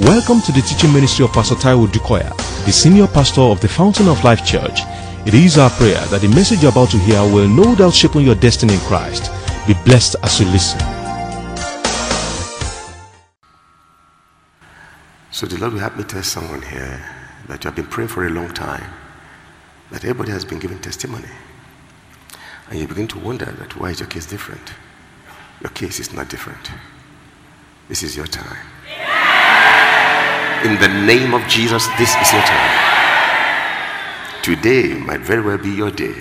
[0.00, 4.08] Welcome to the teaching ministry of Pastor Taiwo Odukoya, the senior pastor of the Fountain
[4.08, 4.80] of Life Church.
[5.24, 8.16] It is our prayer that the message you're about to hear will no doubt shape
[8.16, 9.30] your destiny in Christ.
[9.68, 10.80] Be blessed as you listen.
[15.30, 17.00] So the Lord will help me tell someone here
[17.46, 18.90] that you have been praying for a long time,
[19.92, 21.30] that everybody has been giving testimony.
[22.68, 24.72] And you begin to wonder that why is your case different?
[25.60, 26.68] Your case is not different.
[27.88, 28.73] This is your time.
[30.64, 32.70] In the name of Jesus, this is your time.
[34.42, 36.14] Today might very well be your day.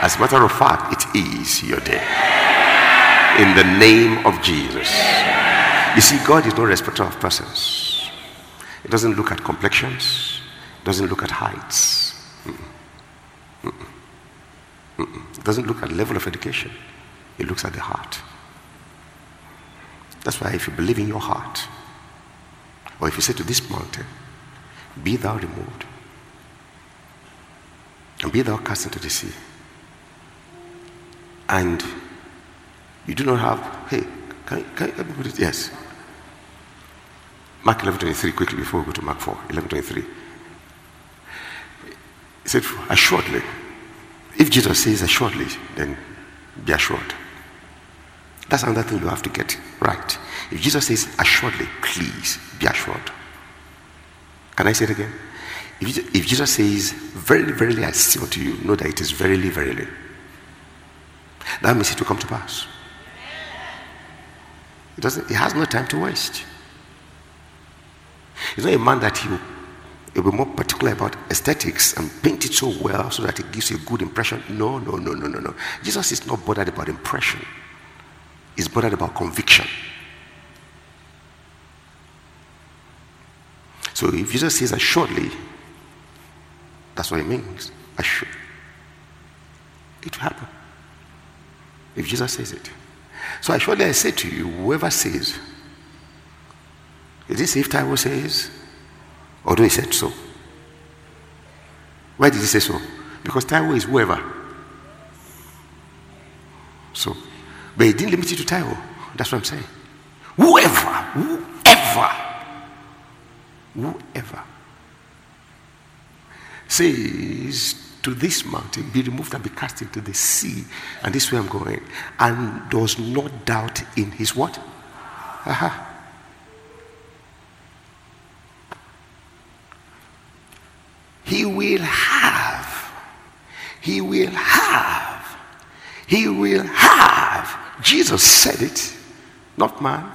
[0.00, 2.02] As a matter of fact, it is your day.
[3.42, 4.88] In the name of Jesus.
[5.96, 8.08] You see, God is no respecter of persons.
[8.84, 10.40] He doesn't look at complexions,
[10.84, 12.14] doesn't look at heights.
[14.96, 16.70] He doesn't look at level of education.
[17.38, 18.20] He looks at the heart.
[20.22, 21.66] That's why if you believe in your heart,
[23.02, 24.06] or if you say to this mountain,
[25.02, 25.84] be thou removed,
[28.22, 29.32] and be thou cast into the sea,
[31.48, 31.82] and
[33.08, 34.06] you do not have, hey,
[34.46, 35.36] can, can you put it?
[35.36, 35.72] Yes.
[37.64, 40.04] Mark 11.23, quickly before we go to Mark 4, 11.23.
[42.44, 43.42] He said, assuredly.
[44.38, 45.96] If Jesus says assuredly, then
[46.64, 47.14] be assured.
[48.52, 50.18] That's another thing you have to get right.
[50.50, 53.10] If Jesus says assuredly, please be assured.
[54.54, 55.10] Can I say it again?
[55.80, 59.48] If, if Jesus says, verily, verily, I say unto you, know that it is verily,
[59.48, 59.88] verily.
[61.62, 62.66] That means it will come to pass.
[64.98, 66.44] It doesn't, he has no time to waste.
[68.54, 69.40] He's not a man that he'll,
[70.12, 73.70] he'll be more particular about aesthetics and paint it so well so that it gives
[73.70, 74.42] you a good impression.
[74.50, 75.54] No, no, no, no, no, no.
[75.82, 77.40] Jesus is not bothered about impression.
[78.56, 79.66] He's bothered about conviction.
[83.94, 85.30] So if Jesus says assuredly,
[86.94, 87.72] that's what it means.
[87.98, 88.30] Assured.
[90.04, 90.48] It will happen.
[91.94, 92.70] If Jesus says it.
[93.40, 95.38] So assuredly I say to you, whoever says,
[97.28, 98.50] is this if Taiwo says?
[99.44, 100.12] Although he said so.
[102.16, 102.78] Why did he say so?
[103.22, 104.22] Because Taiwo is whoever.
[106.92, 107.16] So,
[107.76, 108.76] but he didn't limit it to Taiwo.
[109.16, 109.64] That's what I'm saying.
[110.36, 112.10] Whoever, whoever,
[113.74, 114.42] whoever
[116.68, 120.64] says to this mountain, be removed and be cast into the sea,
[121.02, 121.82] and this way I'm going,
[122.18, 124.58] and does not doubt in his what?
[125.46, 125.88] Aha.
[131.24, 132.92] He will have.
[133.80, 135.36] He will have.
[136.06, 137.31] He will have.
[137.82, 138.94] Jesus said it,
[139.56, 140.10] not man.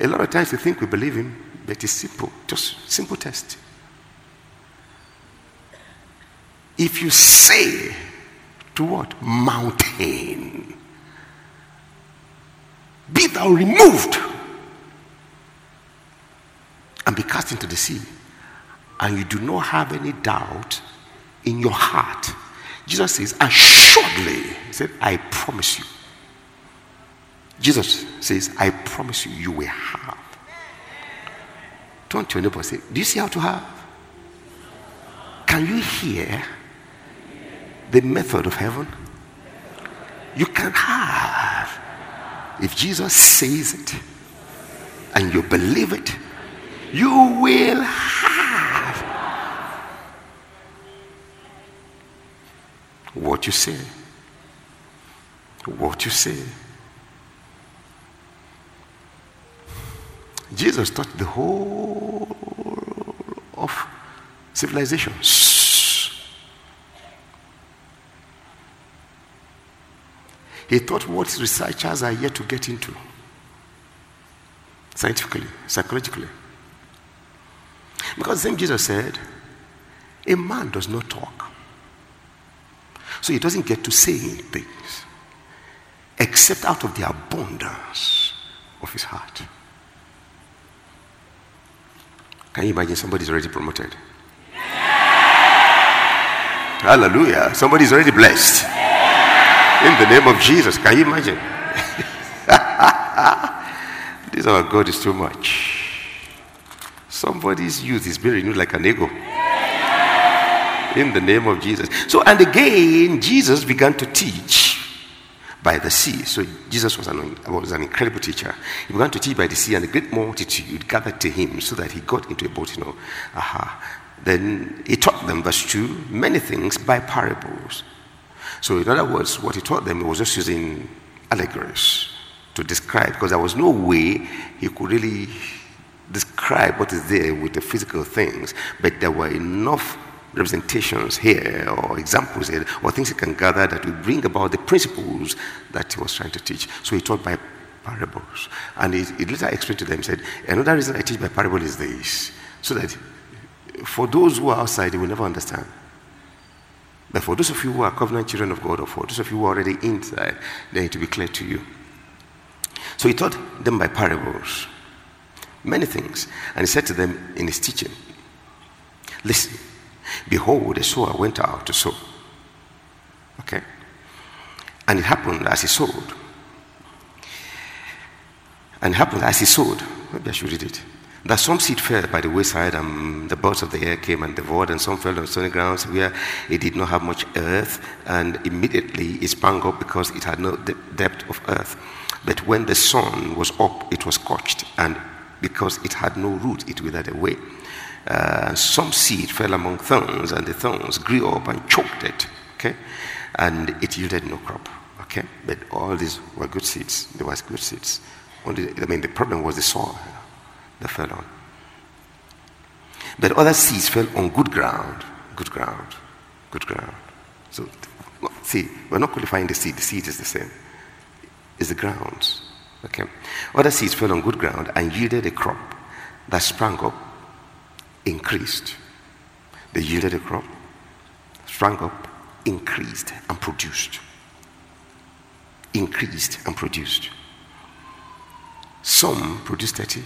[0.00, 1.36] A lot of times we think we believe him,
[1.66, 2.30] but it's simple.
[2.46, 3.56] Just simple test.
[6.76, 7.94] If you say
[8.76, 9.20] to what?
[9.20, 10.74] Mountain.
[13.12, 14.18] Be thou removed
[17.06, 18.00] and be cast into the sea
[19.00, 20.80] and you do not have any doubt
[21.44, 22.30] in your heart,
[22.86, 25.84] Jesus says, assuredly, he said, I promise you.
[27.60, 30.18] Jesus says, I promise you, you will have.
[32.08, 33.64] Turn to your neighbor say, Do you see how to have?
[35.46, 36.42] Can you hear
[37.90, 38.86] the method of heaven?
[40.36, 41.78] You can have.
[42.62, 43.94] If Jesus says it
[45.14, 46.14] and you believe it,
[46.92, 48.68] you will have
[53.14, 53.78] what you say.
[55.66, 56.36] What you say.
[60.54, 62.28] Jesus taught the whole
[63.54, 63.86] of
[64.54, 65.12] civilization.
[70.68, 72.94] He taught what researchers are yet to get into
[74.94, 76.28] scientifically, psychologically.
[78.16, 79.18] Because the same Jesus said,
[80.26, 81.50] a man does not talk.
[83.20, 85.04] So he doesn't get to say things
[86.18, 88.32] except out of the abundance
[88.82, 89.42] of his heart.
[92.58, 93.94] Can you imagine somebody's already promoted?
[96.82, 97.54] Hallelujah.
[97.54, 98.64] Somebody's already blessed.
[99.84, 100.76] In the name of Jesus.
[100.76, 101.36] Can you imagine?
[104.32, 105.84] this our God is too much.
[107.08, 109.08] Somebody's youth is being renewed like an eagle.
[110.96, 111.88] In the name of Jesus.
[112.08, 114.67] So, and again, Jesus began to teach
[115.68, 116.24] by the sea.
[116.24, 118.54] So Jesus was an, was an incredible teacher.
[118.86, 121.74] He began to teach by the sea, and a great multitude gathered to him so
[121.74, 122.96] that he got into a boat, you know.
[123.34, 123.66] Aha.
[124.24, 127.82] Then he taught them, verse 2, many things by parables.
[128.62, 130.88] So, in other words, what he taught them was just using
[131.30, 132.08] allegories
[132.54, 134.26] to describe, because there was no way
[134.58, 135.28] he could really
[136.10, 139.98] describe what is there with the physical things, but there were enough
[140.34, 144.58] representations here or examples here or things he can gather that will bring about the
[144.58, 145.36] principles
[145.72, 146.68] that he was trying to teach.
[146.82, 147.38] So he taught by
[147.84, 148.48] parables.
[148.76, 151.62] And he, he later explained to them, he said, Another reason I teach by parable
[151.62, 152.96] is this, so that
[153.84, 155.66] for those who are outside, they will never understand.
[157.10, 159.30] But for those of you who are covenant children of God, or for those of
[159.30, 160.36] you who are already inside,
[160.72, 161.62] then it will be clear to you.
[162.96, 164.66] So he taught them by parables,
[165.64, 166.28] many things.
[166.54, 167.90] And he said to them in his teaching,
[169.24, 169.58] Listen,
[170.28, 171.94] behold, a sower went out to sow.
[173.40, 173.62] Okay?
[174.86, 176.14] And it happened as he sowed.
[178.80, 179.82] And it happened as he sowed.
[180.12, 180.82] Maybe I should read it
[181.24, 184.34] that some seed fell by the wayside, and the birds of the air came and
[184.34, 186.12] devoured, and some fell on stony grounds where
[186.48, 190.56] it did not have much earth, and immediately it sprang up because it had no
[190.56, 191.76] de- depth of earth.
[192.24, 194.96] But when the sun was up, it was scorched, and
[195.42, 197.36] because it had no root, it withered away.
[198.08, 202.26] Uh, some seed fell among thorns, and the thorns grew up and choked it.
[202.54, 202.74] Okay,
[203.36, 204.68] and it yielded no crop.
[205.02, 207.06] Okay, but all these were good seeds.
[207.12, 208.00] There was good seeds.
[208.44, 209.98] Only, I mean, the problem was the soil
[210.80, 211.24] that fell on.
[213.18, 215.04] But other seeds fell on good ground,
[215.36, 215.94] good ground,
[216.50, 216.94] good ground.
[217.50, 217.68] So,
[218.42, 219.76] see, we're not qualifying the seed.
[219.76, 220.50] The seed is the same.
[221.58, 222.40] It's the ground.
[222.84, 223.04] Okay.
[223.54, 225.74] Other seeds fell on good ground and yielded a crop
[226.28, 226.94] that sprang up,
[228.04, 228.74] increased.
[229.72, 230.44] They yielded a crop,
[231.46, 232.08] sprang up,
[232.44, 234.00] increased, and produced.
[235.74, 237.10] Increased and produced.
[238.82, 240.02] Some produced 30,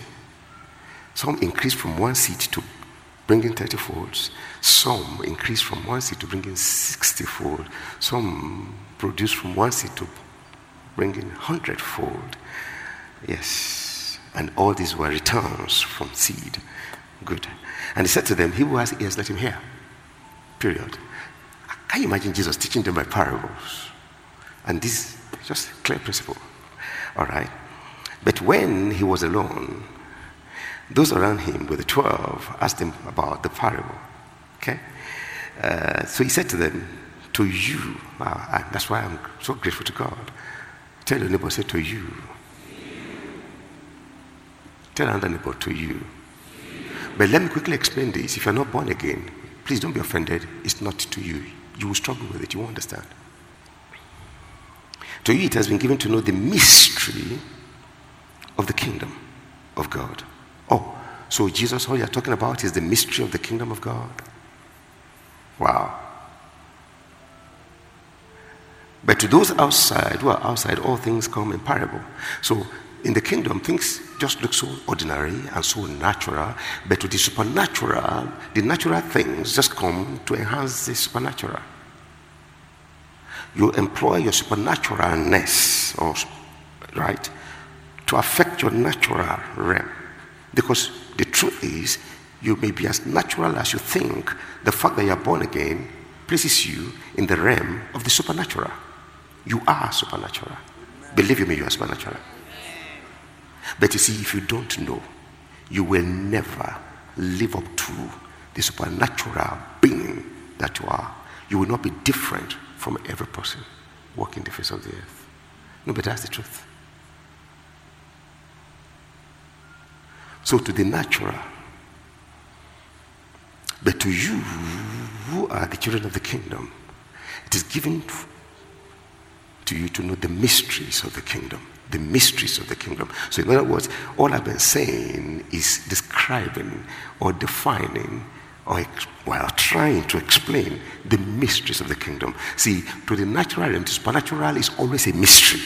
[1.15, 2.63] some increased from one seed to
[3.27, 4.31] bringing 30 folds.
[4.61, 7.67] Some increased from one seed to bringing 60 fold.
[8.01, 10.07] Some produced from one seed to
[10.97, 12.37] bringing 100 fold.
[13.27, 14.19] Yes.
[14.35, 16.59] And all these were returns from seed.
[17.25, 17.47] Good.
[17.95, 19.59] And he said to them, He who has ears, let him hear.
[20.59, 20.99] Period.
[21.89, 23.91] Can you imagine Jesus teaching them by parables?
[24.67, 26.37] And this is just a clear principle.
[27.17, 27.51] All right.
[28.25, 29.85] But when he was alone,
[30.91, 33.95] those around him with the 12 asked him about the parable.
[34.57, 34.79] Okay?
[35.61, 36.87] Uh, so he said to them,
[37.35, 40.31] To you, uh, that's why I'm so grateful to God.
[41.05, 42.15] Tell your neighbor, say to you.
[44.95, 46.05] Tell another neighbor, to you.
[47.17, 48.37] But let me quickly explain this.
[48.37, 49.31] If you're not born again,
[49.65, 50.47] please don't be offended.
[50.65, 51.45] It's not to you.
[51.79, 52.55] You will struggle with it.
[52.55, 53.07] You won't understand.
[55.25, 57.39] To you, it has been given to know the mystery
[58.59, 59.17] of the kingdom
[59.77, 60.25] of God.
[60.71, 60.99] Oh,
[61.29, 64.11] so Jesus, all you're talking about is the mystery of the kingdom of God?
[65.59, 65.99] Wow.
[69.05, 72.01] But to those outside, who are outside, all things come in parable.
[72.41, 72.67] So
[73.05, 76.55] in the kingdom, things just look so ordinary and so natural.
[76.89, 81.61] But to the supernatural, the natural things just come to enhance the supernatural.
[83.55, 86.15] You employ your supernaturalness, or,
[86.99, 87.31] right,
[88.07, 89.89] to affect your natural realm.
[90.55, 91.99] Because the truth is,
[92.41, 94.33] you may be as natural as you think.
[94.65, 95.89] The fact that you are born again
[96.27, 98.71] places you in the realm of the supernatural.
[99.45, 100.57] You are supernatural.
[101.15, 102.17] Believe you me, you are supernatural.
[103.79, 105.03] But you see, if you don't know,
[105.71, 106.77] you will never
[107.17, 107.93] live up to
[108.55, 110.25] the supernatural being
[110.59, 111.15] that you are.
[111.49, 113.61] You will not be different from every person
[114.17, 115.27] walking the face of the earth.
[115.87, 116.67] No, but that's the truth.
[120.45, 121.35] So to the natural,
[123.83, 124.37] but to you
[125.31, 126.73] who are the children of the kingdom,
[127.47, 128.03] it is given
[129.65, 131.61] to you to know the mysteries of the kingdom.
[131.91, 133.11] The mysteries of the kingdom.
[133.31, 136.87] So, in other words, all I've been saying is describing
[137.21, 138.25] or defining
[138.67, 138.83] or
[139.25, 142.35] while trying to explain the mysteries of the kingdom.
[142.57, 145.61] See, to the natural and the supernatural is always a mystery.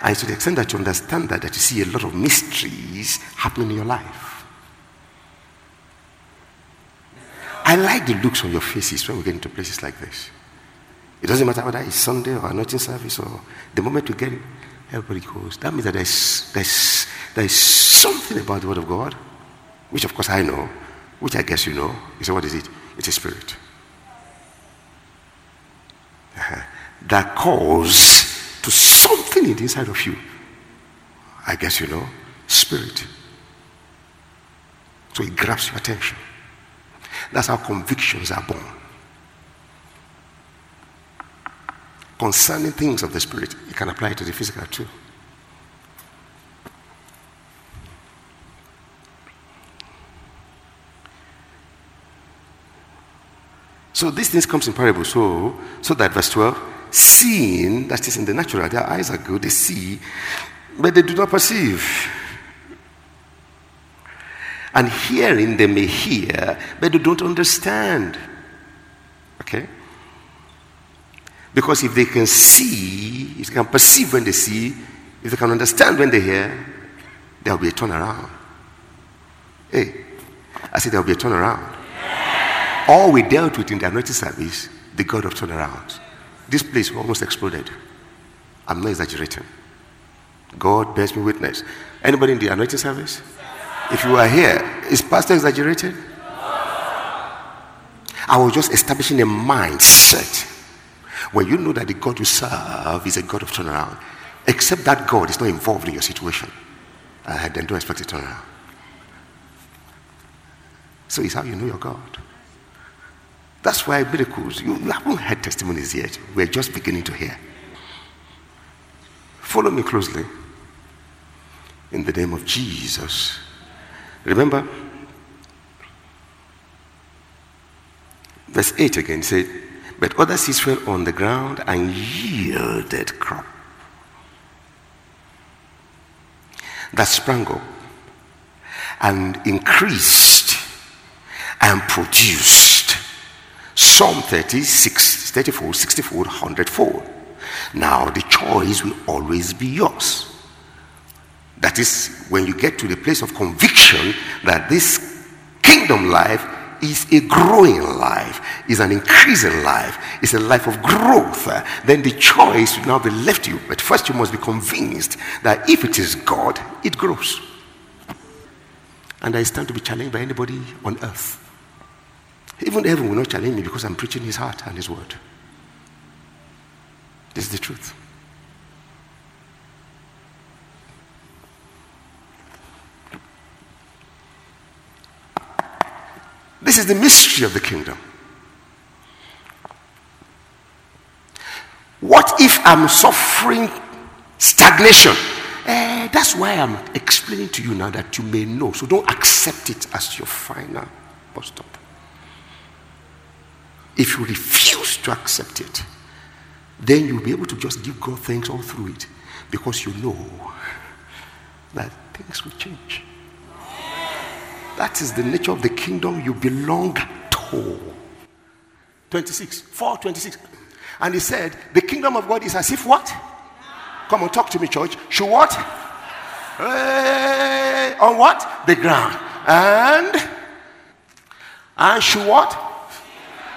[0.00, 3.16] And to the extent that you understand that, that you see a lot of mysteries
[3.36, 4.44] happening in your life.
[7.64, 10.28] I like the looks on your faces when we get into places like this.
[11.22, 13.40] It doesn't matter whether it's Sunday or anointing service or
[13.74, 14.32] the moment we get
[14.92, 15.56] everybody goes.
[15.58, 19.14] That means that there's, there's, there's something about the Word of God,
[19.90, 20.68] which of course I know,
[21.20, 21.94] which I guess you know.
[22.18, 22.68] You say, what is it?
[22.96, 23.56] It's a spirit.
[26.36, 26.62] Uh-huh.
[27.02, 30.16] that calls to something in the inside of you.
[31.46, 32.04] I guess you know,
[32.48, 33.06] spirit.
[35.12, 36.16] So it grabs your attention.
[37.32, 38.64] That's how convictions are born.
[42.24, 44.86] Concerning things of the spirit, you can apply it to the physical too.
[53.92, 55.04] So these things comes in parable.
[55.04, 56.58] So, so that verse 12,
[56.90, 60.00] seeing, that is in the natural, their eyes are good, they see,
[60.78, 61.86] but they do not perceive.
[64.72, 68.16] And hearing, they may hear, but they don't understand.
[69.42, 69.68] Okay?
[71.54, 74.74] Because if they can see, if they can perceive when they see,
[75.22, 76.66] if they can understand when they hear,
[77.42, 78.28] there will be a turnaround.
[79.70, 80.04] Hey,
[80.72, 81.76] I said there will be a turnaround.
[82.88, 85.98] All we dealt with in the anointing service, the God of turnaround.
[86.48, 87.70] This place almost exploded.
[88.66, 89.44] I'm not exaggerating.
[90.58, 91.62] God bears me witness.
[92.02, 93.22] Anybody in the anointing service?
[93.90, 95.94] If you are here, is pastor exaggerated?
[98.26, 100.53] I was just establishing a mindset
[101.34, 104.00] where you know that the God you serve is a God of turnaround.
[104.46, 106.50] Except that God is not involved in your situation.
[107.26, 108.44] Uh, then don't expect a turnaround.
[111.08, 112.18] So it's how you know your God.
[113.62, 116.18] That's why miracles, you, you haven't heard testimonies yet.
[116.36, 117.36] We're just beginning to hear.
[119.40, 120.24] Follow me closely.
[121.90, 123.38] In the name of Jesus.
[124.24, 124.66] Remember,
[128.48, 129.63] verse 8 again said,
[129.98, 133.46] But other seeds fell on the ground and yielded crop.
[136.92, 137.62] That sprang up
[139.00, 140.56] and increased
[141.60, 142.96] and produced
[143.74, 147.02] some 30, 60, 30 60 fold, 100 fold.
[147.72, 150.30] Now, the choice will always be yours.
[151.58, 155.28] That is when you get to the place of conviction that this
[155.62, 156.44] kingdom life
[156.82, 161.46] is a growing life, is an increasing life, is a life of growth,
[161.84, 163.60] then the choice will now be left to you.
[163.68, 167.40] But first, you must be convinced that if it is God, it grows.
[169.22, 171.40] And I stand to be challenged by anybody on earth
[172.62, 175.14] even heaven will not challenge me because I'm preaching his heart and his word.
[177.34, 177.94] This is the truth.
[186.64, 187.98] This is the mystery of the kingdom.
[192.00, 193.70] What if I'm suffering
[194.38, 195.12] stagnation?
[195.66, 198.72] Eh, that's why I'm explaining to you now that you may know.
[198.72, 200.86] So don't accept it as your final
[201.34, 201.66] bus stop.
[203.96, 205.82] If you refuse to accept it,
[206.80, 209.06] then you'll be able to just give God thanks all through it
[209.50, 210.16] because you know
[211.74, 213.02] that things will change.
[214.76, 217.80] That is the nature of the kingdom you belong to.
[219.10, 220.38] 26, 4 26.
[221.00, 223.12] And he said, The kingdom of God is as if what?
[224.08, 224.96] Come on, talk to me, church.
[225.08, 225.52] Should what?
[226.56, 228.64] Hey, on what?
[228.66, 229.18] The ground.
[229.46, 230.30] And
[231.76, 232.73] and should what?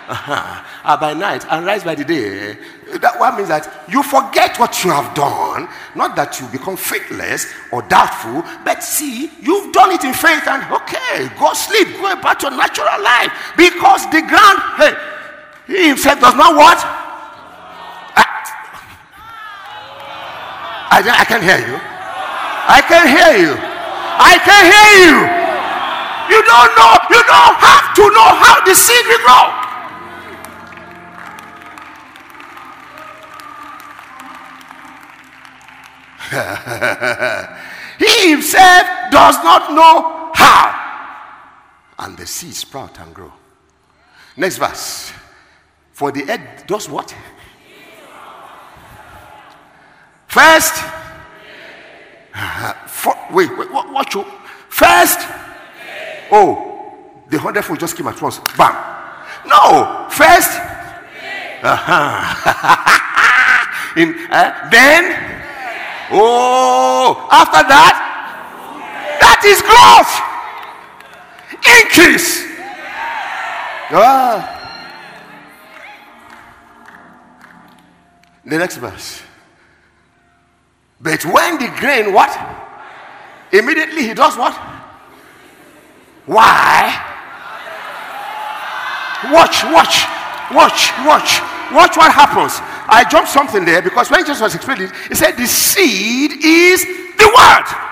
[0.07, 2.57] Uh, by night and rise by the day.
[2.99, 7.47] That one means that you forget what you have done, not that you become faithless
[7.71, 12.41] or doubtful, but see, you've done it in faith and okay, go sleep, go about
[12.41, 14.95] your natural life because the ground, hey,
[15.67, 16.79] he himself does not what?
[20.89, 21.77] I, I can hear you.
[21.77, 23.53] I can hear you.
[23.53, 25.17] I can hear you.
[26.31, 29.56] You don't know, you don't have to know how the seed will grow.
[37.99, 40.83] he himself does not know how.
[41.99, 43.31] And the seed sprout and grow.
[44.35, 45.13] Next verse.
[45.93, 47.15] For the egg does what?
[50.27, 50.75] First.
[52.87, 54.23] For, wait, wait, what, what you?
[54.69, 55.19] First.
[56.31, 58.39] Oh, the hundredfold just came at once.
[58.57, 58.75] Bam.
[59.47, 60.51] No, first.
[61.63, 62.93] Uh-huh.
[63.97, 65.36] In, uh, then
[66.11, 67.95] Oh, after that,
[69.19, 70.13] that is growth,
[71.83, 72.45] increase.
[73.91, 74.53] Ah.
[78.45, 79.21] The next verse.
[81.01, 82.31] But when the grain, what?
[83.51, 84.53] Immediately he does what?
[86.25, 87.03] Why?
[89.31, 90.05] Watch, watch,
[90.53, 91.56] watch, watch.
[91.73, 92.59] Watch what happens.
[92.87, 97.27] I dropped something there because when Jesus was explaining he said, The seed is the
[97.35, 97.87] word.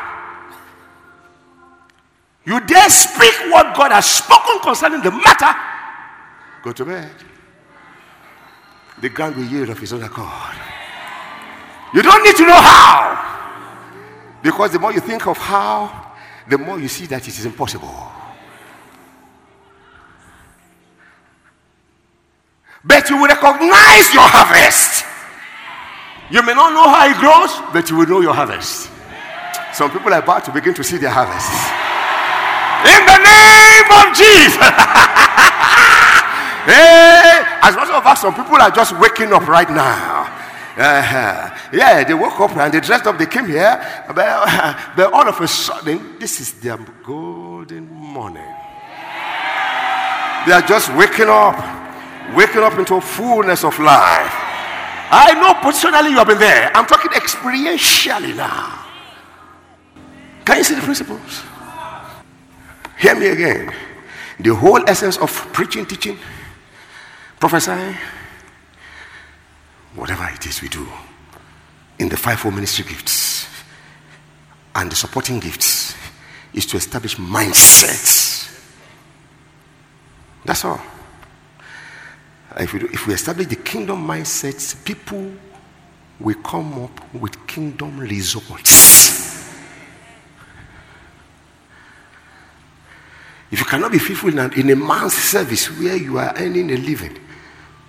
[2.46, 5.53] You dare speak what God has spoken concerning the matter,
[6.62, 7.12] go to bed.
[9.01, 10.55] The ground will yield of his own accord.
[11.94, 13.36] You don't need to know how.
[14.41, 16.13] Because the more you think of how,
[16.48, 18.12] the more you see that it is impossible.
[22.86, 25.04] But you will recognize your harvest.
[26.30, 28.89] You may not know how it grows, but you will know your harvest.
[29.74, 31.50] Some people are about to begin to see their harvest.
[32.86, 34.62] In the name of Jesus.
[36.70, 40.30] hey, as a matter of fact, some people are just waking up right now.
[40.77, 41.50] Uh-huh.
[41.74, 44.15] Yeah, they woke up and they dressed up, they came here, but,
[44.98, 48.54] but all of a sudden, this is their golden morning.
[50.46, 51.56] They are just waking up,
[52.34, 54.34] waking up into a fullness of life.
[55.12, 56.72] I know positionally you have been there.
[56.75, 58.86] I'm talking experientially now.
[60.46, 61.44] Can you see the principles?
[62.98, 63.74] Hear me again.
[64.39, 66.17] The whole essence of preaching, teaching,
[67.39, 67.96] prophesying,
[69.96, 70.88] whatever it is we do
[72.00, 73.48] in the fivefold ministry gifts
[74.75, 75.96] and the supporting gifts
[76.53, 78.51] is to establish mindsets.
[80.44, 80.82] That's all.
[82.57, 85.31] If we, if we establish the kingdom mindsets, people
[86.19, 89.35] will come up with kingdom results.
[93.51, 97.17] If you cannot be faithful in a, man's service where you are earning a living,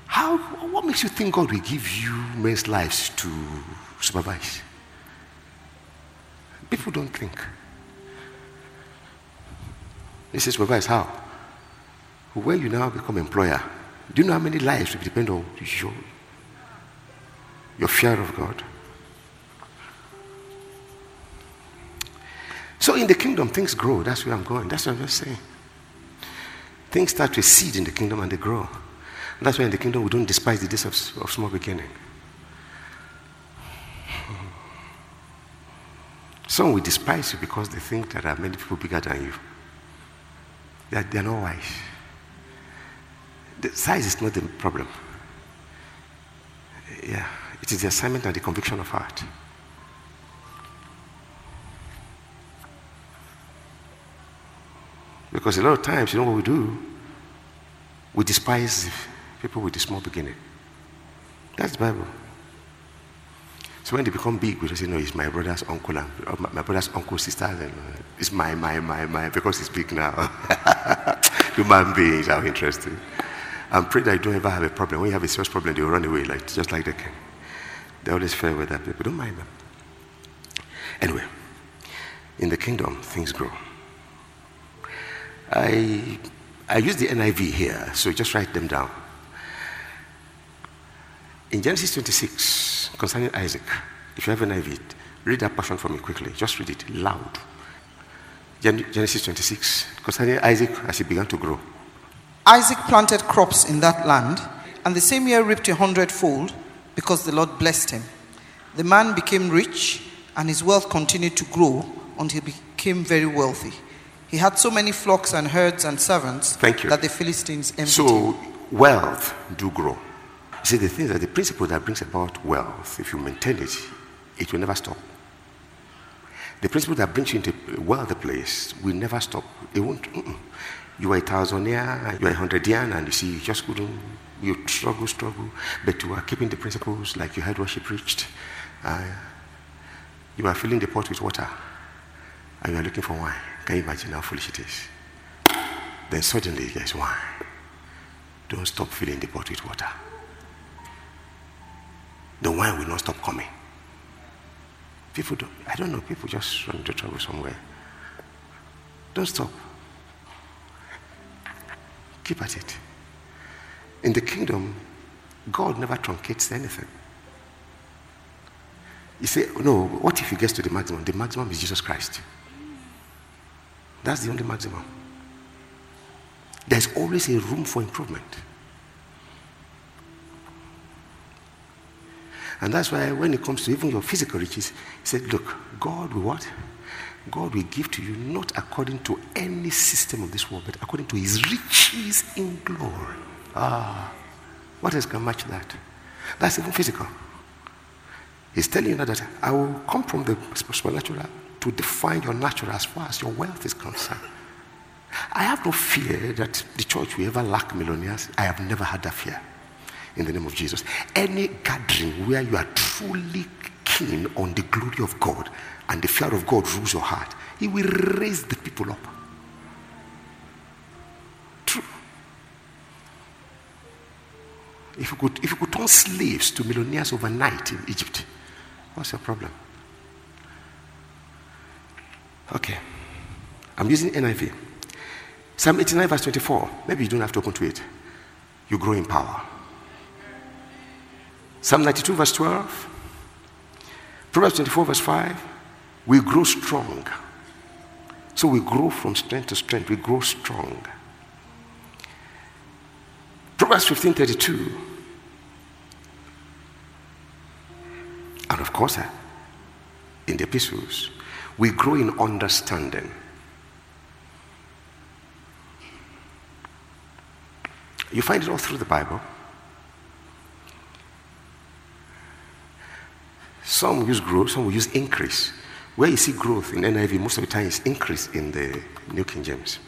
[0.07, 3.29] how, what makes you think God will give you men's lives to
[4.01, 4.61] supervise?
[6.69, 7.33] People don't think.
[10.33, 11.05] He says, supervise how?
[12.35, 13.63] When you now become employer,
[14.13, 15.45] do you know how many lives will depend on
[15.81, 15.93] your,
[17.79, 18.63] your fear of God?
[22.79, 24.03] So in the kingdom, things grow.
[24.03, 24.69] That's where I'm going.
[24.69, 25.39] That's what I'm just saying.
[26.91, 28.69] Things start to seed in the kingdom and they grow.
[29.43, 31.91] That's why in the kingdom we don't despise the days of, of small beginning.
[36.47, 39.33] Some will despise you because they think that there are many people bigger than you.
[40.91, 41.73] They are, they are not wise.
[43.61, 44.89] The size is not the problem.
[47.03, 47.27] Yeah,
[47.63, 49.25] it is the assignment and the conviction of heart.
[55.33, 56.79] Because a lot of times, you know what we do?
[58.15, 58.91] We despise
[59.43, 60.35] people with a small beginning.
[61.57, 62.07] That's the Bible.
[63.85, 66.09] So when they become big, we just say, no, it's my brother's uncle and
[66.53, 70.11] my brother's uncle, sister, and uh, it's my, my, my, my, because it's big now.
[71.55, 72.99] Human beings are interested.
[73.71, 75.01] I'm that you don't ever have a problem.
[75.01, 77.13] When you have a serious problem, they will run away, like just like they can.
[78.05, 79.03] They always fair with that people.
[79.03, 79.49] Don't mind them.
[81.01, 81.25] Anyway,
[82.39, 83.51] in the kingdom, things grow.
[85.51, 86.19] I
[86.69, 88.91] I use the NIV here, so just write them down.
[91.51, 93.63] In Genesis 26, concerning Isaac,
[94.17, 94.81] if you have an NIV,
[95.25, 96.33] read that portion for me quickly.
[96.33, 97.39] Just read it loud.
[98.61, 101.61] Genesis 26, concerning Isaac as he began to grow.
[102.47, 104.41] Isaac planted crops in that land,
[104.85, 106.53] and the same year reaped a hundredfold
[106.95, 108.03] because the Lord blessed him.
[108.77, 110.03] The man became rich,
[110.37, 111.85] and his wealth continued to grow
[112.19, 113.73] until he became very wealthy.
[114.29, 116.91] He had so many flocks and herds and servants Thank you.
[116.91, 117.87] that the Philistines envied him.
[118.09, 118.37] So,
[118.71, 119.93] wealth do grow.
[119.93, 123.77] You see, the thing that the principle that brings about wealth, if you maintain it,
[124.39, 124.97] it will never stop.
[126.61, 129.45] The principle that brings you into a wealthy place will never stop.
[129.75, 130.03] It won't.
[130.13, 130.37] Mm-mm.
[130.99, 133.67] You are a thousand thousandaire, you are a hundred hundredaire, and you see, you just
[133.67, 134.01] couldn't,
[134.43, 135.51] you struggle, struggle,
[135.85, 138.27] but you are keeping the principles like you heard what she preached.
[138.83, 139.05] Uh,
[140.39, 141.47] you are filling the pot with water,
[142.63, 143.35] and you are looking for wine.
[143.67, 144.89] Can you imagine how foolish it is?
[146.11, 147.15] Then suddenly there's wine.
[148.49, 149.89] Don't stop filling the pot with water.
[152.41, 153.49] The wine will not stop coming.
[155.13, 157.57] People don't, I don't know, people just run into trouble somewhere.
[159.15, 159.51] Don't stop.
[162.27, 162.77] Keep at it.
[164.03, 164.75] In the kingdom,
[165.53, 166.89] God never truncates anything.
[169.21, 171.05] You say, no, what if he gets to the maximum?
[171.05, 172.21] The maximum is Jesus Christ.
[174.03, 174.85] That's the only maximum.
[176.67, 178.25] There's always a room for improvement.
[182.61, 186.13] And that's why when it comes to even your physical riches, he said, look, God
[186.13, 186.49] will what?
[187.31, 191.07] God will give to you not according to any system of this world, but according
[191.09, 193.17] to his riches in glory.
[193.55, 194.13] Ah.
[194.81, 195.75] What else can match that?
[196.39, 197.07] That's even physical.
[198.55, 201.27] He's telling you now that I will come from the supernatural
[201.61, 204.21] to define your natural as far as your wealth is concerned.
[205.33, 208.29] I have no fear that the church will ever lack millionaires.
[208.37, 209.41] I have never had that fear.
[210.17, 210.85] In the name of Jesus.
[211.15, 213.47] Any gathering where you are truly
[213.97, 215.49] keen on the glory of God
[215.89, 218.99] and the fear of God rules your heart, He will raise the people up.
[221.65, 221.83] True.
[224.99, 228.27] If you could, if you could turn slaves to millionaires overnight in Egypt,
[228.95, 229.51] what's your problem?
[232.55, 232.77] Okay.
[233.79, 234.53] I'm using NIV.
[235.57, 236.71] Psalm 89, verse 24.
[236.89, 237.83] Maybe you don't have to open to it.
[238.69, 239.43] You grow in power.
[241.61, 242.96] Psalm 92, verse 12.
[244.37, 245.45] Proverbs 24, verse 5.
[246.05, 247.09] We grow strong.
[248.35, 249.89] So we grow from strength to strength.
[249.89, 250.85] We grow strong.
[253.57, 254.79] Proverbs 15, 32.
[258.51, 259.09] And of course, uh,
[260.27, 261.09] in the epistles,
[261.57, 263.11] we grow in understanding.
[268.13, 269.19] You find it all through the Bible.
[273.77, 275.53] Some use growth, some will use increase.
[275.97, 279.23] Where you see growth in NIV, most of the time is increase in the New
[279.23, 279.81] King James.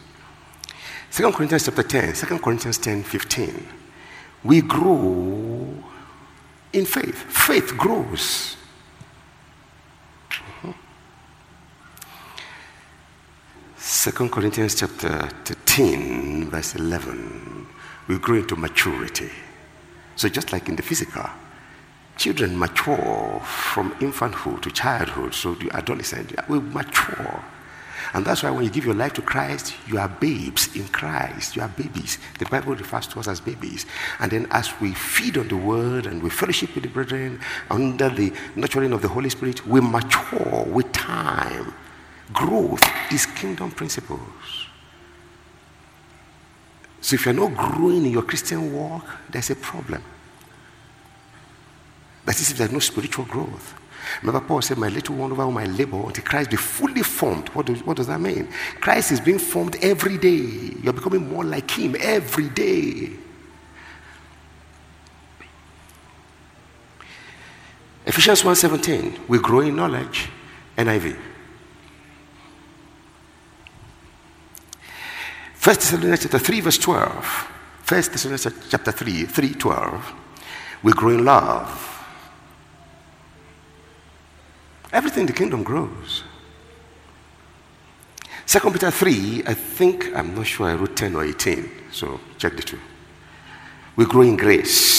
[1.10, 3.68] 2 Corinthians chapter 10, 2 Corinthians 10, 15.
[4.44, 5.72] We grow
[6.74, 7.14] in faith.
[7.14, 8.58] Faith grows.
[10.60, 10.72] Mm-hmm.
[14.18, 17.66] 2 Corinthians chapter 13, verse 11,
[18.06, 19.30] we grow into maturity.
[20.14, 21.24] So, just like in the physical,
[22.18, 27.42] children mature from infanthood to childhood, so the adolescent, we mature.
[28.14, 31.56] And that's why when you give your life to Christ, you are babes in Christ.
[31.56, 32.18] You are babies.
[32.38, 33.86] The Bible refers to us as babies.
[34.18, 38.08] And then as we feed on the word and we fellowship with the brethren under
[38.08, 41.74] the nurturing of the Holy Spirit, we mature with time.
[42.32, 44.20] Growth is kingdom principles.
[47.00, 50.02] So if you're not growing in your Christian walk, there's a problem.
[52.28, 53.74] That is if there's no spiritual growth.
[54.20, 57.48] Remember, Paul said, My little one over my labor until Christ be fully formed.
[57.54, 58.52] What does, what does that mean?
[58.82, 60.76] Christ is being formed every day.
[60.82, 63.12] You're becoming more like Him every day.
[68.04, 70.28] Ephesians 1:17, we grow in knowledge.
[70.76, 71.16] NIV.
[75.54, 77.48] First Thessalonians chapter 3, verse 12.
[77.84, 80.12] First Thessalonians chapter 3, 3, 12.
[80.82, 81.97] We grow in love.
[84.92, 86.24] Everything in the kingdom grows.
[88.46, 92.56] Second Peter 3, I think, I'm not sure I wrote 10 or 18, so check
[92.56, 92.78] the two.
[93.96, 94.98] We grow in grace.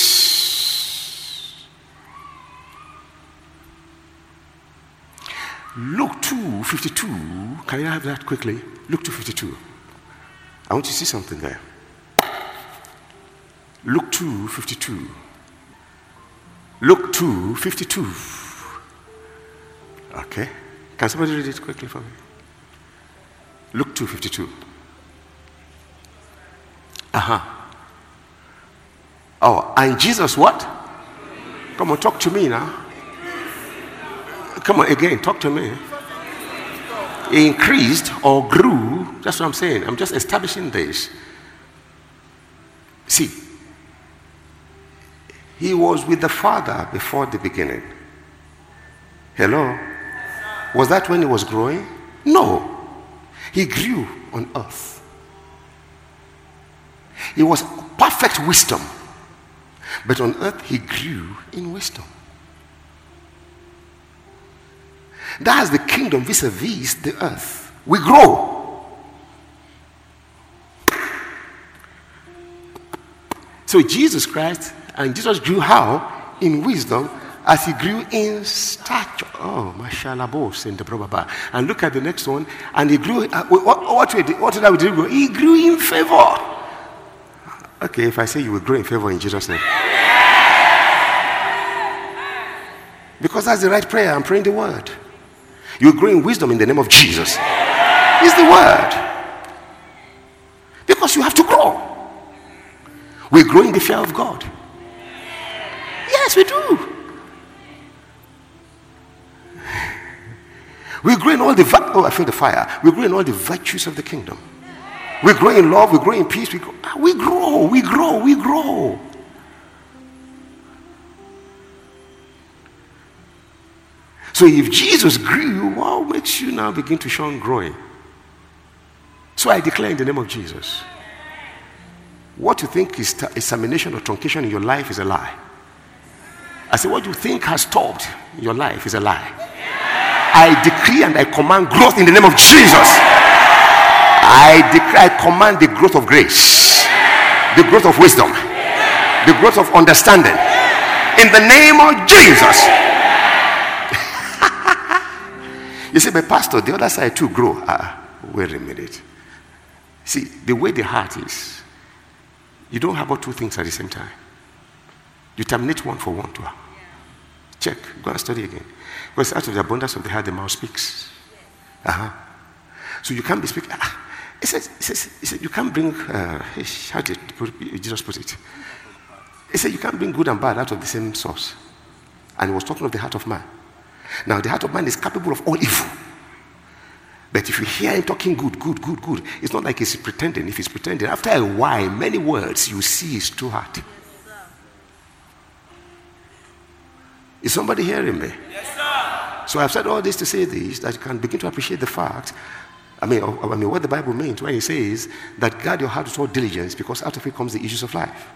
[5.77, 7.07] Luke 2 52.
[7.65, 8.59] Can I have that quickly?
[8.89, 9.57] Luke 2 52.
[10.69, 11.59] I want you to see something there.
[13.85, 15.09] Luke 2 52.
[16.81, 18.38] Luke 2 52.
[20.13, 20.49] Okay.
[20.97, 22.07] Can somebody read it quickly for me?
[23.73, 24.49] Luke 2 52.
[27.13, 27.39] Uh huh.
[29.41, 30.67] Oh, and Jesus what?
[31.77, 32.85] Come on, talk to me now.
[34.63, 35.71] Come on, again, talk to me.
[37.31, 39.07] Increased or grew.
[39.21, 39.85] That's what I'm saying.
[39.85, 41.09] I'm just establishing this.
[43.07, 43.29] See,
[45.57, 47.83] he was with the Father before the beginning.
[49.35, 49.77] Hello?
[50.75, 51.85] Was that when he was growing?
[52.25, 52.77] No.
[53.53, 55.01] He grew on earth.
[57.35, 57.63] He was
[57.97, 58.81] perfect wisdom.
[60.05, 62.05] But on earth, he grew in wisdom.
[65.39, 67.71] That's the kingdom vis a vis the earth.
[67.85, 68.85] We grow.
[73.65, 76.35] So Jesus Christ and Jesus grew how?
[76.41, 77.09] In wisdom
[77.45, 79.27] as he grew in stature.
[79.39, 80.25] Oh, mashallah,
[80.65, 81.29] in the probaba.
[81.53, 82.45] And look at the next one.
[82.73, 85.05] And he grew, uh, what, what, what did I do?
[85.05, 86.37] He grew in favor.
[87.81, 89.61] Okay, if I say you will grow in favor in Jesus' name.
[93.21, 94.13] Because that's the right prayer.
[94.13, 94.91] I'm praying the word.
[95.79, 97.37] You grow in wisdom in the name of Jesus.
[97.39, 99.05] It's the word.
[100.85, 101.81] Because you have to grow.
[103.31, 104.43] We grow in the fear of God.
[106.09, 106.88] Yes, we do.
[111.03, 112.67] We grow in all the vi- oh, I feel the fire.
[112.83, 114.37] We grow in all the virtues of the kingdom.
[115.23, 115.91] We grow in love.
[115.91, 116.51] We grow in peace.
[116.51, 116.73] We grow.
[116.83, 117.67] Ah, we grow.
[117.67, 118.19] We grow.
[118.23, 118.99] We grow.
[124.33, 127.75] So if Jesus grew, what makes you now begin to shun growing?
[129.35, 130.81] So I declare in the name of Jesus,
[132.37, 135.33] what you think is t- examination or truncation in your life is a lie.
[136.71, 138.07] I say, what you think has stopped
[138.39, 139.33] your life is a lie.
[140.33, 142.87] I decree and I command growth in the name of Jesus.
[144.21, 146.85] I decree, I command the growth of grace,
[147.57, 148.29] the growth of wisdom,
[149.25, 150.37] the growth of understanding.
[151.17, 152.67] In the name of Jesus.
[155.93, 157.61] you see, but Pastor, the other side too grow.
[157.67, 159.01] Ah, wait a minute.
[160.05, 161.61] See, the way the heart is,
[162.71, 164.09] you don't have all two things at the same time.
[165.35, 166.51] You terminate one for one to.
[167.59, 167.77] Check.
[168.03, 168.65] Go and study again.
[169.15, 171.09] Because out of the abundance of the heart, the mouth speaks.
[171.85, 172.09] Uh-huh.
[173.03, 173.71] So you can't be speaking.
[173.73, 174.07] Ah,
[174.41, 176.43] he says, he says, he said, you can't bring, uh,
[176.91, 177.19] how did
[177.81, 178.37] Jesus put it?
[179.51, 181.55] He said, you can't bring good and bad out of the same source.
[182.37, 183.43] And he was talking of the heart of man.
[184.25, 185.87] Now, the heart of man is capable of all evil.
[187.31, 190.47] But if you hear him talking good, good, good, good, it's not like he's pretending.
[190.47, 193.79] If he's pretending, after a while, many words you see his true heart.
[197.41, 198.31] Is somebody hearing me?
[198.51, 199.43] Yes, sir.
[199.47, 201.87] So I've said all this to say this that you can begin to appreciate the
[201.87, 202.33] fact.
[203.01, 206.05] I mean, I mean, what the Bible means when it says that guard your heart
[206.07, 208.27] with all diligence because out of it comes the issues of life.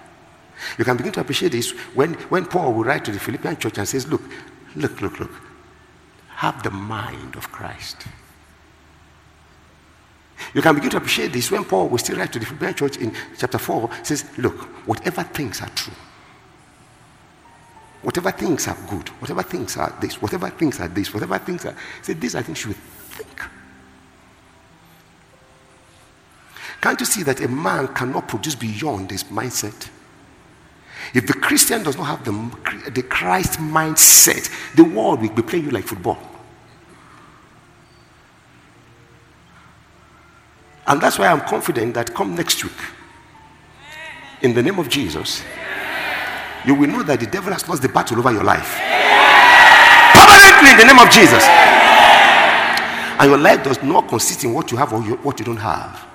[0.78, 3.78] You can begin to appreciate this when, when Paul will write to the Philippian church
[3.78, 4.22] and says, Look,
[4.76, 5.32] look, look, look.
[6.30, 8.06] Have the mind of Christ.
[10.54, 12.98] You can begin to appreciate this when Paul will still write to the Philippian church
[12.98, 14.56] in chapter 4 says, Look,
[14.88, 15.94] whatever things are true,
[18.04, 21.76] whatever things are good, whatever things are this, whatever things are this, whatever things are,
[22.02, 23.42] say, these are things you think.
[26.82, 29.90] Can't you see that a man cannot produce beyond his mindset?
[31.14, 35.66] If the Christian does not have the, the Christ mindset, the world will be playing
[35.66, 36.20] you like football.
[40.86, 42.74] And that's why I'm confident that come next week,
[44.42, 45.42] in the name of Jesus,
[46.66, 48.80] you will know that the devil has lost the battle over your life.
[50.14, 51.44] Permanently in the name of Jesus.
[53.20, 56.06] And your life does not consist in what you have or what you don't have.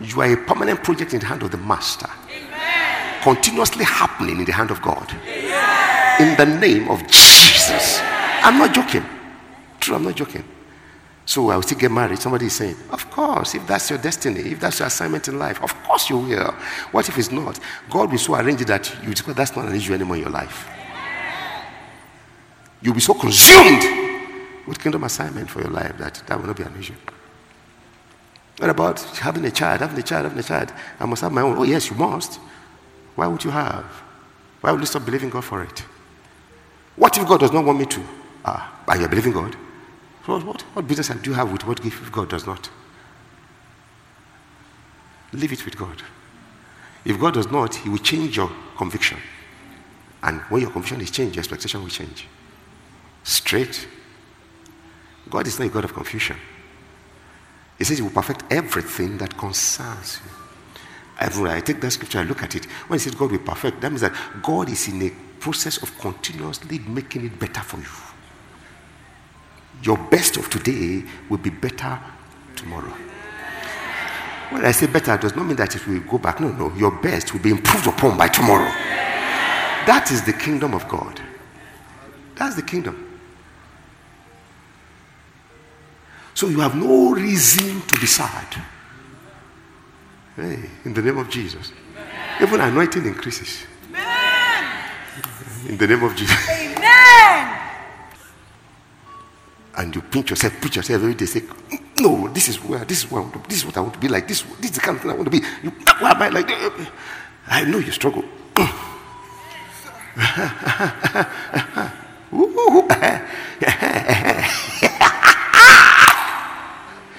[0.00, 2.08] You are a permanent project in the hand of the Master.
[2.28, 3.22] Amen.
[3.22, 5.08] Continuously happening in the hand of God.
[5.26, 6.20] Amen.
[6.20, 8.00] In the name of Jesus.
[8.42, 9.04] I'm not joking.
[9.80, 10.44] True, I'm not joking.
[11.24, 12.18] So I will still get married.
[12.18, 15.62] Somebody is saying, Of course, if that's your destiny, if that's your assignment in life,
[15.62, 16.52] of course you will.
[16.90, 17.58] What if it's not?
[17.90, 20.30] God will so arrange it that you discover that's not an issue anymore in your
[20.30, 20.68] life.
[22.82, 23.82] You'll be so consumed
[24.66, 26.94] with kingdom assignment for your life that that will not be an issue.
[28.58, 30.72] What about having a child, having a child, having a child?
[30.98, 31.56] I must have my own.
[31.56, 32.38] Oh, yes, you must.
[33.14, 33.84] Why would you have?
[34.60, 35.84] Why would you stop believing God for it?
[36.96, 38.02] What if God does not want me to?
[38.44, 39.56] Ah, are you believing God?
[40.26, 42.70] What, what, what business do you have with what gift if God does not?
[45.32, 46.02] Leave it with God.
[47.04, 49.18] If God does not, He will change your conviction.
[50.22, 52.28] And when your conviction is changed, your expectation will change.
[53.24, 53.88] Straight.
[55.28, 56.36] God is not a God of confusion.
[57.78, 60.30] He says He will perfect everything that concerns you.
[61.18, 62.66] Everywhere I take that scripture, I look at it.
[62.86, 65.98] When He says God will perfect, that means that God is in a process of
[65.98, 68.11] continuously making it better for you
[69.82, 71.98] your best of today will be better
[72.56, 72.94] tomorrow.
[74.50, 76.38] When I say better, does not mean that it will go back.
[76.38, 76.72] No, no.
[76.74, 78.70] Your best will be improved upon by tomorrow.
[79.86, 81.20] That is the kingdom of God.
[82.36, 83.18] That's the kingdom.
[86.34, 88.62] So you have no reason to be sad.
[90.36, 91.72] Hey, in the name of Jesus.
[92.40, 93.64] Even anointing increases.
[95.68, 96.71] In the name of Jesus.
[99.76, 101.42] And you pinch yourself, pinch yourself every day, say,
[101.96, 104.28] No, this is where this is where this is what I want to be like.
[104.28, 105.46] This, this is the kind of thing I want to be.
[105.62, 106.50] You, why am I like
[107.46, 108.24] I know you struggle.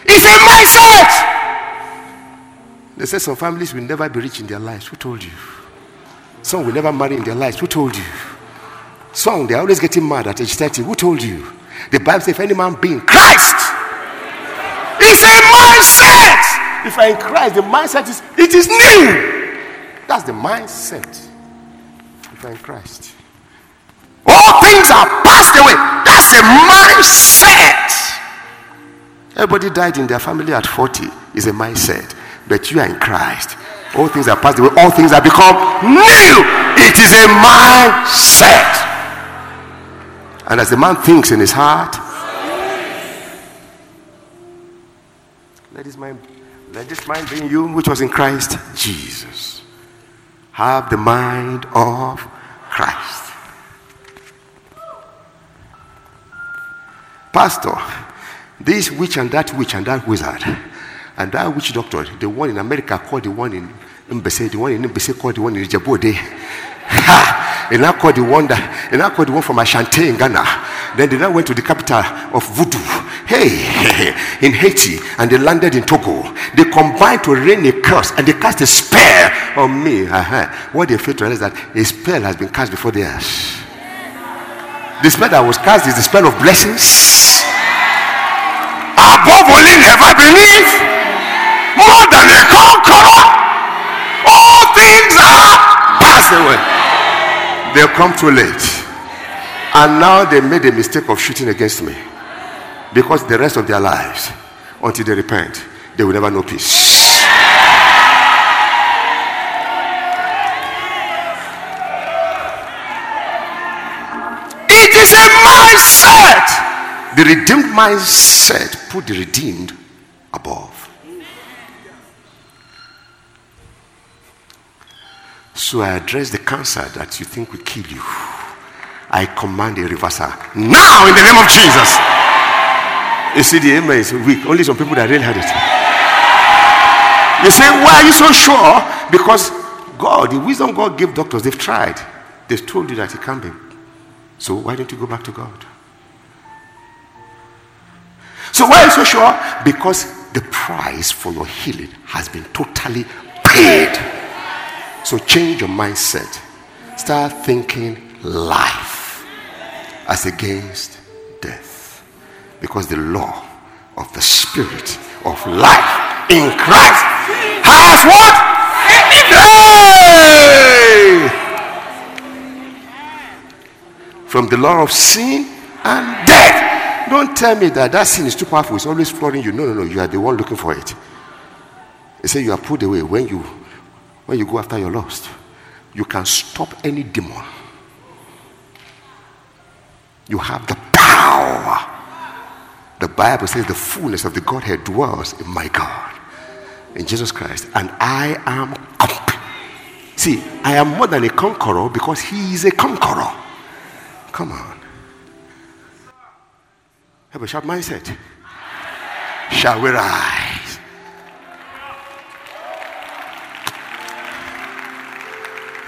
[0.06, 1.10] it's a mindset.
[2.96, 4.88] They say some families will never be rich in their lives.
[4.88, 5.32] Who told you?
[6.42, 7.60] Some will never marry in their lives.
[7.60, 8.04] Who told you?
[9.12, 10.84] Some, they're always getting mad at age 30.
[10.84, 11.46] Who told you?
[11.92, 13.56] The Bible says, if any man be in Christ,
[15.00, 16.64] it's a mindset.
[16.86, 19.58] If I in Christ, the mindset is it is new.
[20.08, 21.30] That's the mindset.
[22.34, 23.16] If I in Christ.
[24.26, 25.76] All things are passed away.
[26.06, 27.84] That's a mindset.
[29.36, 32.16] Everybody died in their family at 40 is a mindset.
[32.48, 33.58] But you are in Christ.
[33.96, 34.70] All things are passed away.
[34.78, 36.34] All things have become new.
[36.78, 38.93] It is a mindset.
[40.48, 41.96] And as the man thinks in his heart,
[45.74, 46.20] let this mind,
[46.74, 49.62] let this mind be in you, which was in Christ Jesus.
[50.52, 52.20] Have the mind of
[52.70, 53.32] Christ.
[57.32, 57.76] Pastor,
[58.60, 60.44] this witch and that witch and that wizard
[61.18, 63.74] and that witch doctor, the one in America called the one in
[64.10, 66.14] Mbese, the one in Mbese called the one in Djibouti.
[67.74, 70.46] And I called the one that, and I called the one from Ashanti in Ghana.
[70.98, 72.06] Then they now went to the capital
[72.38, 72.78] of Voodoo,
[73.26, 74.14] hey,
[74.46, 76.22] in Haiti, and they landed in Togo.
[76.54, 80.06] They combined to rain a curse and they cast a spell on me.
[80.06, 80.46] Uh-huh.
[80.72, 83.26] What they failed to realize that a spell has been cast before theirs.
[85.02, 86.86] The spell that was cast is the spell of blessings.
[88.94, 90.70] Above only never believe.
[91.74, 93.24] More than a conqueror.
[94.30, 95.58] All things are
[95.98, 96.83] passed away.
[97.74, 98.84] They'll come too late.
[99.76, 101.96] And now they made a mistake of shooting against me.
[102.94, 104.30] Because the rest of their lives,
[104.82, 105.66] until they repent,
[105.98, 107.24] they will never know peace.
[114.70, 116.48] It is a mindset.
[117.16, 119.76] The redeemed mindset put the redeemed
[120.34, 120.73] above.
[125.54, 128.02] So I address the cancer that you think will kill you.
[129.10, 131.90] I command a reversal now in the name of Jesus.
[133.38, 134.46] You see, the amen is weak.
[134.46, 135.46] Only some people that really had it.
[137.46, 138.82] You say, why are you so sure?
[139.12, 139.52] Because
[139.98, 142.00] God, the wisdom God gave doctors, they've tried.
[142.48, 143.52] They've told you that it can't be.
[144.40, 145.66] So why don't you go back to God?
[148.52, 149.40] So why are you so sure?
[149.64, 153.06] Because the price for your healing has been totally
[153.44, 154.23] paid.
[155.04, 156.40] So change your mindset.
[156.98, 159.26] Start thinking life
[160.08, 160.98] as against
[161.42, 162.04] death.
[162.62, 163.46] Because the law
[163.98, 167.04] of the spirit of life in Christ
[167.64, 168.54] has what?
[174.28, 175.46] From the law of sin
[175.84, 177.10] and death.
[177.10, 178.78] Don't tell me that that sin is too powerful.
[178.78, 179.52] It's always flooding you.
[179.52, 179.84] No, no, no.
[179.84, 180.96] You are the one looking for it.
[182.22, 183.44] They say you are put away when you
[184.26, 185.30] when you go after your lost,
[185.94, 187.44] You can stop any demon.
[190.28, 191.90] You have the power.
[193.00, 196.16] The Bible says the fullness of the Godhead dwells in my God,
[196.96, 197.68] in Jesus Christ.
[197.76, 199.40] And I am complete.
[200.16, 203.32] See, I am more than a conqueror because he is a conqueror.
[204.32, 204.80] Come on.
[207.32, 208.16] Have a sharp mindset.
[209.52, 210.53] Shall we rise?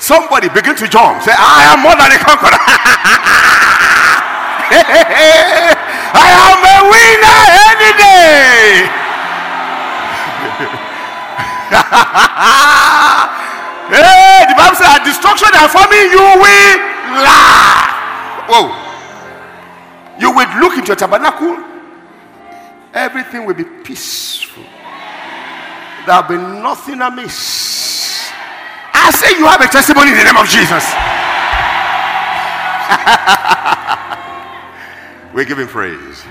[0.05, 1.17] Somebody begin to jump.
[1.25, 2.53] Say, I am more than a conqueror.
[6.13, 7.41] I am a winner
[7.73, 8.85] any day.
[13.89, 16.77] hey, the Bible says, destruction and famine, you will
[17.25, 18.45] laugh.
[18.45, 18.69] Whoa.
[20.19, 21.57] You will look into your tabernacle,
[22.93, 24.61] everything will be peaceful.
[26.05, 27.65] There will be nothing amiss.
[29.05, 30.81] I say you have a testimony in the name of Jesus.
[35.35, 36.23] we give him praise.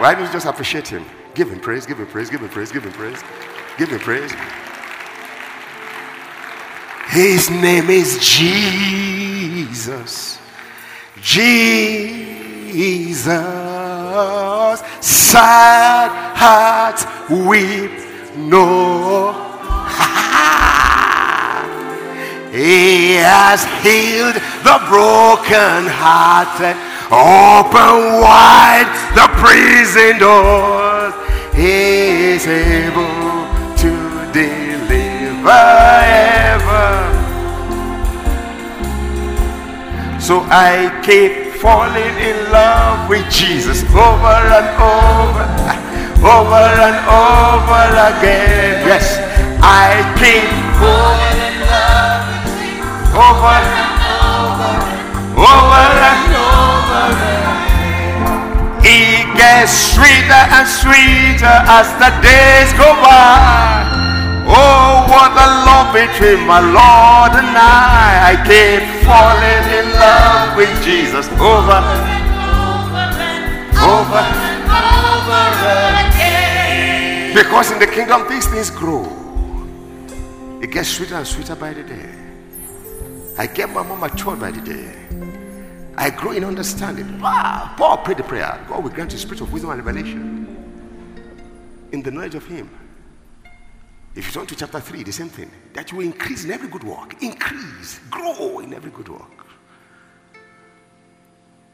[0.00, 1.04] Why don't you just appreciate him?
[1.34, 3.22] Give him praise, give him praise, give him praise, give him praise,
[3.76, 4.32] give him praise.
[7.10, 10.38] His name is Jesus.
[11.20, 13.26] Jesus.
[15.02, 17.90] Sad hearts weep
[18.38, 19.49] no.
[22.52, 24.34] He has healed
[24.66, 26.74] the broken hearted,
[27.06, 31.14] open wide the prison doors.
[31.54, 33.46] He is able
[33.78, 33.90] to
[34.34, 35.62] deliver
[36.02, 36.90] ever.
[40.18, 45.46] So I keep falling in love with Jesus over and over,
[46.18, 48.86] over and over again.
[48.90, 49.18] Yes,
[49.62, 51.29] I keep falling
[53.20, 54.00] over and
[54.32, 54.72] over,
[55.36, 57.04] over and over.
[58.80, 63.84] It gets sweeter and sweeter as the days go by.
[64.48, 68.32] Oh, what a love between my Lord and I.
[68.32, 72.24] I keep falling in love with Jesus over and
[73.84, 75.44] over and over
[76.08, 77.34] again.
[77.34, 79.04] Because in the kingdom, these things grow.
[80.62, 82.19] It gets sweeter and sweeter by the day.
[83.40, 84.92] I get my mom matured by the day.
[85.96, 87.18] I grew in understanding.
[87.18, 87.72] Wow.
[87.74, 88.62] Paul prayed the prayer.
[88.68, 90.46] God will grant you spirit of wisdom and revelation
[91.90, 92.68] in the knowledge of Him.
[94.14, 95.50] If you turn to chapter 3, the same thing.
[95.72, 97.22] That you will increase in every good work.
[97.22, 97.98] Increase.
[98.10, 99.46] Grow in every good work.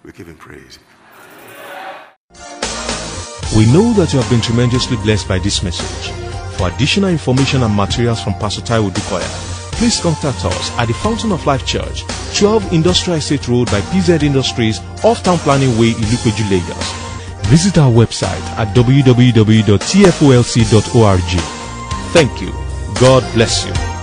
[0.05, 0.79] We give Him praise.
[3.57, 6.13] We know that you have been tremendously blessed by this message.
[6.59, 11.33] For additional information and materials from Pastor Taiwo Odukoya, please contact us at the Fountain
[11.33, 12.05] of Life Church,
[12.37, 16.93] 12 Industrial Estate Road by PZ Industries, off Town Planning Way, Ilupeju, Lagos.
[17.49, 19.81] Visit our website at www.tfolc.org.
[22.13, 22.53] Thank you.
[23.01, 23.96] God bless you.